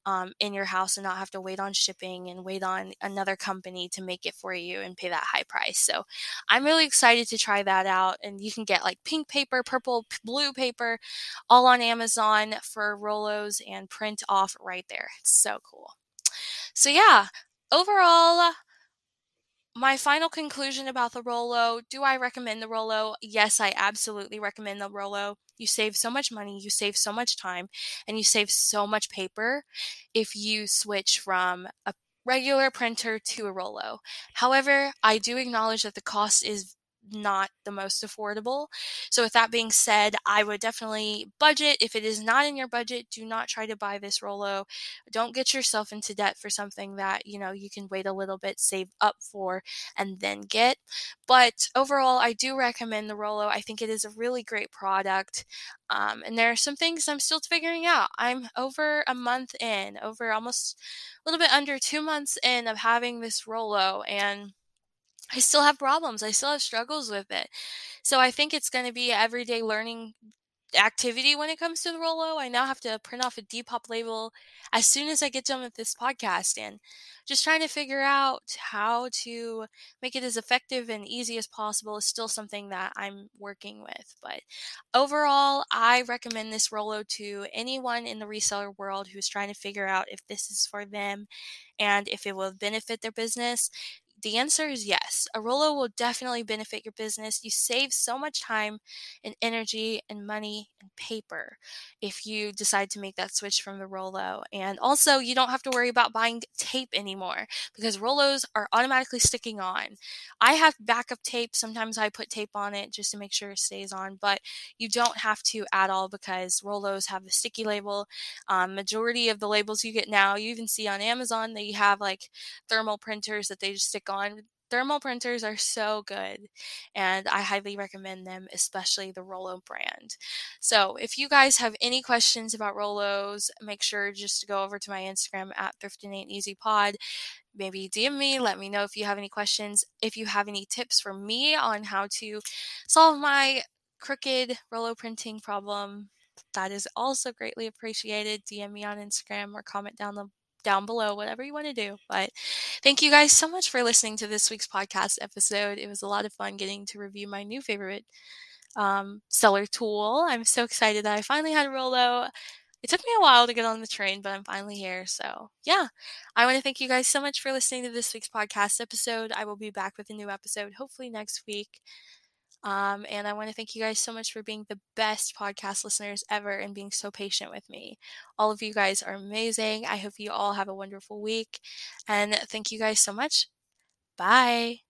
Um, 0.07 0.33
in 0.41 0.55
your 0.55 0.65
house 0.65 0.97
and 0.97 1.05
not 1.05 1.19
have 1.19 1.31
to 1.33 1.41
wait 1.41 1.61
on 1.61 1.75
shipping 1.75 2.31
and 2.31 2.43
wait 2.43 2.63
on 2.63 2.93
another 3.03 3.37
company 3.37 3.91
to 3.91 4.03
make 4.03 4.25
it 4.25 4.35
for 4.35 4.55
you 4.55 4.81
and 4.81 4.97
pay 4.97 5.11
that 5.11 5.27
high 5.35 5.43
price. 5.47 5.79
So 5.79 6.05
I'm 6.49 6.65
really 6.65 6.87
excited 6.87 7.29
to 7.29 7.37
try 7.37 7.63
that 7.63 7.85
out. 7.85 8.17
And 8.23 8.41
you 8.41 8.51
can 8.51 8.65
get 8.65 8.83
like 8.85 8.99
pink 9.05 9.29
paper, 9.29 9.63
purple, 9.63 10.07
blue 10.25 10.55
paper, 10.55 10.99
all 11.51 11.67
on 11.67 11.83
Amazon 11.83 12.55
for 12.63 12.97
Rollos 12.99 13.61
and 13.71 13.91
print 13.91 14.23
off 14.31 14.57
right 14.61 14.87
there. 14.89 15.11
It's 15.21 15.33
so 15.43 15.59
cool. 15.71 15.91
So 16.75 16.91
yeah, 16.91 17.29
overall, 17.73 18.41
uh, 18.41 18.53
my 19.75 19.97
final 19.97 20.29
conclusion 20.29 20.89
about 20.89 21.13
the 21.13 21.23
Rollo 21.23 21.81
do 21.89 22.03
I 22.03 22.17
recommend 22.17 22.61
the 22.63 22.69
Rollo? 22.69 23.15
Yes, 23.23 23.61
I 23.61 23.73
absolutely 23.77 24.41
recommend 24.41 24.81
the 24.81 24.91
Rollo. 24.91 25.37
You 25.57 25.67
save 25.67 25.97
so 25.97 26.11
much 26.11 26.33
money, 26.33 26.59
you 26.61 26.71
save 26.71 26.97
so 26.97 27.13
much 27.13 27.37
time, 27.37 27.69
and 28.07 28.17
you 28.17 28.25
save 28.25 28.51
so 28.51 28.87
much 28.87 29.09
paper 29.11 29.65
if 30.15 30.35
you 30.35 30.67
switch 30.67 31.21
from 31.21 31.69
a 31.87 31.95
regular 32.25 32.71
printer 32.71 33.19
to 33.19 33.47
a 33.47 33.53
Rollo. 33.53 34.01
However, 34.35 34.93
I 35.03 35.19
do 35.19 35.37
acknowledge 35.37 35.83
that 35.85 35.95
the 35.95 36.03
cost 36.03 36.45
is 36.45 36.75
not 37.13 37.51
the 37.65 37.71
most 37.71 38.03
affordable. 38.05 38.67
So, 39.11 39.23
with 39.23 39.33
that 39.33 39.51
being 39.51 39.71
said, 39.71 40.17
I 40.27 40.43
would 40.45 40.61
definitely 40.61 41.31
budget. 41.39 41.79
If 41.81 41.95
it 41.97 42.05
is 42.05 42.23
not 42.23 42.47
in 42.47 42.57
your 42.57 42.69
budget, 42.69 43.07
do 43.11 43.25
not 43.25 43.49
try 43.49 43.67
to 43.67 43.77
buy 43.77 43.99
this 43.99 44.23
Rollo. 44.23 44.65
Don't 45.11 45.35
get 45.35 45.55
yourself 45.55 45.93
into 45.93 46.15
debt 46.15 46.37
for 46.39 46.51
something 46.51 46.97
that 46.97 47.27
you 47.27 47.39
know 47.39 47.53
you 47.53 47.71
can 47.71 47.89
wait 47.91 48.07
a 48.07 48.13
little 48.13 48.39
bit, 48.39 48.61
save 48.61 48.89
up 49.01 49.17
for, 49.21 49.63
and 49.97 50.21
then 50.21 50.43
get. 50.43 50.77
But 51.27 51.69
overall, 51.77 52.19
I 52.19 52.33
do 52.33 52.57
recommend 52.57 53.09
the 53.11 53.17
Rollo. 53.17 53.47
I 53.49 53.61
think 53.61 53.83
it 53.83 53.91
is 53.91 54.05
a 54.05 54.11
really 54.11 54.43
great 54.43 54.71
product. 54.73 55.45
Um, 55.91 56.23
and 56.27 56.37
there 56.39 56.51
are 56.51 56.57
some 56.57 56.77
things 56.77 57.09
I'm 57.09 57.21
still 57.21 57.41
figuring 57.41 57.87
out. 57.87 58.09
I'm 58.19 58.49
over 58.57 59.05
a 59.07 59.15
month 59.15 59.55
in, 59.61 59.99
over 60.03 60.33
almost 60.33 60.77
a 61.27 61.31
little 61.31 61.45
bit 61.45 61.53
under 61.53 61.79
two 61.79 62.03
months 62.03 62.39
in 62.43 62.67
of 62.67 62.79
having 62.79 63.21
this 63.21 63.47
Rollo. 63.47 64.03
and 64.03 64.53
I 65.33 65.41
still 65.41 65.63
have 65.63 65.79
problems. 65.79 66.23
I 66.23 66.31
still 66.31 66.53
have 66.53 66.63
struggles 66.63 67.11
with 67.11 67.31
it. 67.31 67.49
So 68.03 68.19
I 68.21 68.31
think 68.31 68.55
it's 68.55 68.71
going 68.71 68.87
to 68.87 68.93
be 68.93 69.13
everyday 69.13 69.63
learning 69.63 70.15
activity 70.79 71.35
when 71.35 71.49
it 71.49 71.59
comes 71.59 71.83
to 71.83 71.93
the 71.93 71.99
Rollo. 71.99 72.39
I 72.39 72.49
now 72.49 72.67
have 72.67 72.81
to 72.81 72.99
print 73.03 73.25
off 73.25 73.39
a 73.39 73.43
Depop 73.43 73.89
label 73.89 74.33
as 74.73 74.87
soon 74.87 75.09
as 75.09 75.23
I 75.23 75.31
get 75.31 75.47
done 75.47 75.63
with 75.63 75.75
this 75.75 75.95
podcast 75.95 76.59
and 76.59 76.79
just 77.27 77.43
trying 77.43 77.61
to 77.63 77.69
figure 77.69 78.03
out 78.03 78.43
how 78.59 79.09
to 79.23 79.67
make 80.03 80.15
it 80.15 80.23
as 80.23 80.37
effective 80.37 80.91
and 80.91 81.09
easy 81.09 81.39
as 81.39 81.47
possible 81.47 81.97
is 81.97 82.05
still 82.05 82.29
something 82.29 82.69
that 82.69 82.93
I'm 82.97 83.31
working 83.39 83.83
with. 83.83 84.15
But 84.23 84.41
overall, 84.95 85.65
I 85.73 86.03
recommend 86.07 86.53
this 86.53 86.71
Rollo 86.71 87.03
to 87.17 87.47
anyone 87.53 88.07
in 88.07 88.19
the 88.19 88.27
reseller 88.27 88.77
world 88.77 89.09
who's 89.09 89.29
trying 89.29 89.49
to 89.49 89.55
figure 89.55 89.87
out 89.87 90.07
if 90.11 90.21
this 90.27 90.51
is 90.51 90.67
for 90.67 90.85
them 90.85 91.29
and 91.79 92.09
if 92.09 92.27
it 92.27 92.37
will 92.37 92.53
benefit 92.53 93.01
their 93.01 93.13
business. 93.13 93.71
The 94.21 94.37
answer 94.37 94.67
is 94.67 94.85
yes. 94.87 95.29
A 95.35 95.41
Rollo 95.41 95.73
will 95.75 95.89
definitely 95.97 96.43
benefit 96.43 96.85
your 96.85 96.93
business. 96.97 97.45
You 97.45 97.51
save 97.51 97.93
so 97.93 98.19
much 98.19 98.41
time 98.43 98.79
and 99.23 99.37
energy 99.41 100.01
and 100.11 100.27
money 100.27 100.71
and 100.81 100.91
paper 100.97 101.57
if 102.03 102.27
you 102.27 102.53
decide 102.53 102.91
to 102.91 103.01
make 103.01 103.15
that 103.17 103.35
switch 103.35 103.63
from 103.63 103.79
the 103.79 103.87
Rollo. 103.87 104.43
And 104.53 104.79
also, 104.81 105.19
you 105.19 105.35
don't 105.37 105.51
have 105.51 105.63
to 105.63 105.71
worry 105.71 105.89
about 105.89 106.13
buying 106.13 106.43
tape 106.57 106.89
anymore 106.93 107.47
because 107.77 107.99
Rollos 107.99 108.45
are 108.57 108.69
automatically 108.73 109.21
sticking 109.21 109.61
on. 109.61 109.97
I 110.41 110.55
have 110.55 110.75
backup 110.81 111.23
tape. 111.23 111.55
Sometimes 111.55 111.97
I 111.97 112.09
put 112.09 112.29
tape 112.29 112.51
on 112.55 112.75
it 112.75 112.93
just 112.93 113.13
to 113.13 113.19
make 113.19 113.33
sure 113.33 113.51
it 113.53 113.59
stays 113.59 113.93
on, 113.93 114.17
but 114.21 114.41
you 114.79 114.89
don't 114.89 115.19
have 115.19 115.43
to 115.45 115.65
at 115.73 115.91
all 115.91 116.09
because 116.09 116.61
Rollos 116.61 117.09
have 117.09 117.25
the 117.25 117.31
sticky 117.31 117.65
label. 117.65 118.07
Um, 118.49 118.75
majority 118.75 119.29
of 119.29 119.39
the 119.41 119.49
labels 119.49 119.85
you 119.85 119.93
get 119.93 120.09
now, 120.09 120.37
you 120.37 120.51
even 120.51 120.67
see 120.69 120.89
on 120.89 121.01
Amazon, 121.01 121.55
they 121.55 121.73
have 121.73 122.01
like 122.01 122.31
thermal 122.69 122.99
printers 122.99 123.49
that 123.49 123.61
they 123.61 123.73
just 123.73 123.89
stick 123.89 124.08
on. 124.11 124.43
Thermal 124.71 125.01
printers 125.01 125.43
are 125.45 125.57
so 125.57 126.03
good, 126.07 126.47
and 126.95 127.27
I 127.27 127.41
highly 127.41 127.77
recommend 127.77 128.27
them, 128.27 128.49
especially 128.53 129.13
the 129.13 129.23
Rollo 129.23 129.63
brand. 129.65 130.17
So, 130.61 130.97
if 130.97 131.17
you 131.17 131.27
guys 131.29 131.57
have 131.57 131.75
any 131.81 132.03
questions 132.03 132.53
about 132.53 132.77
Rollos, 132.77 133.49
make 133.63 133.83
sure 133.83 134.13
just 134.13 134.41
to 134.41 134.47
go 134.47 134.63
over 134.63 134.79
to 134.79 134.91
my 134.91 135.01
Instagram 135.03 135.53
at 135.57 135.75
Thrifting 135.83 136.15
Ain't 136.15 136.31
Easy 136.31 136.55
Pod. 136.55 136.97
Maybe 137.55 137.89
DM 137.89 138.19
me, 138.19 138.39
let 138.41 138.59
me 138.59 138.69
know 138.69 138.85
if 138.85 138.97
you 138.97 139.05
have 139.05 139.19
any 139.19 139.29
questions. 139.29 139.85
If 140.03 140.17
you 140.17 140.27
have 140.27 140.49
any 140.49 140.67
tips 140.69 141.01
for 141.01 141.15
me 141.15 141.55
on 141.55 141.85
how 141.85 142.07
to 142.19 142.41
solve 142.89 143.19
my 143.19 143.63
crooked 144.01 144.59
Rollo 144.71 144.95
printing 144.95 145.41
problem, 145.41 146.11
that 146.55 146.73
is 146.73 146.89
also 146.97 147.33
greatly 147.33 147.67
appreciated. 147.67 148.45
DM 148.45 148.73
me 148.73 148.85
on 148.85 148.99
Instagram 148.99 149.55
or 149.55 149.63
comment 149.63 149.97
down 149.97 150.15
the 150.15 150.29
down 150.69 150.87
below, 150.87 151.15
whatever 151.15 151.43
you 151.43 151.55
want 151.55 151.67
to 151.67 151.73
do. 151.73 151.97
But 152.09 152.31
thank 152.83 153.03
you 153.03 153.11
guys 153.11 153.33
so 153.33 153.49
much 153.49 153.71
for 153.71 153.83
listening 153.83 154.17
to 154.19 154.27
this 154.27 154.51
week's 154.51 154.67
podcast 154.69 155.19
episode. 155.23 155.79
It 155.79 155.89
was 155.89 156.03
a 156.03 156.07
lot 156.09 156.27
of 156.27 156.33
fun 156.33 156.57
getting 156.59 156.85
to 156.87 156.99
review 156.99 157.27
my 157.29 157.43
new 157.43 157.63
favorite 157.63 158.05
um, 158.77 159.23
seller 159.29 159.67
tool. 159.67 160.27
I'm 160.29 160.45
so 160.45 160.65
excited 160.65 161.05
that 161.05 161.19
I 161.19 161.23
finally 161.23 161.53
had 161.53 161.67
a 161.67 161.71
Rollo. 161.71 162.29
It 162.83 162.91
took 162.91 163.01
me 163.01 163.13
a 163.19 163.23
while 163.23 163.47
to 163.47 163.55
get 163.55 163.65
on 163.65 163.81
the 163.81 163.87
train, 163.89 164.23
but 164.23 164.33
I'm 164.33 164.45
finally 164.45 164.77
here. 164.77 165.07
So, 165.07 165.51
yeah, 165.65 165.89
I 166.37 166.47
want 166.47 166.57
to 166.57 166.63
thank 166.63 166.81
you 166.81 166.89
guys 166.89 167.09
so 167.09 167.21
much 167.21 167.41
for 167.41 167.53
listening 167.53 167.85
to 167.85 167.91
this 167.91 168.15
week's 168.15 168.29
podcast 168.29 168.81
episode. 168.81 169.33
I 169.35 169.45
will 169.47 169.57
be 169.57 169.71
back 169.71 169.99
with 169.99 170.11
a 170.11 170.15
new 170.15 170.31
episode 170.31 170.75
hopefully 170.75 171.11
next 171.11 171.43
week. 171.49 171.81
Um, 172.65 173.07
and 173.09 173.27
I 173.27 173.33
want 173.33 173.49
to 173.49 173.55
thank 173.55 173.75
you 173.75 173.83
guys 173.83 173.99
so 173.99 174.13
much 174.13 174.33
for 174.33 174.43
being 174.43 174.67
the 174.69 174.81
best 174.97 175.35
podcast 175.37 175.85
listeners 175.85 176.25
ever 176.31 176.51
and 176.51 176.75
being 176.75 176.91
so 176.91 177.11
patient 177.11 177.51
with 177.51 177.69
me. 177.71 177.99
All 178.39 178.51
of 178.51 178.63
you 178.63 178.73
guys 178.75 179.03
are 179.03 179.15
amazing. 179.15 179.87
I 179.87 179.97
hope 179.97 180.15
you 180.19 180.33
all 180.33 180.55
have 180.55 180.69
a 180.69 180.75
wonderful 180.75 181.21
week. 181.21 181.61
And 182.09 182.35
thank 182.35 182.73
you 182.73 182.79
guys 182.79 183.01
so 183.01 183.13
much. 183.13 183.49
Bye. 184.17 184.81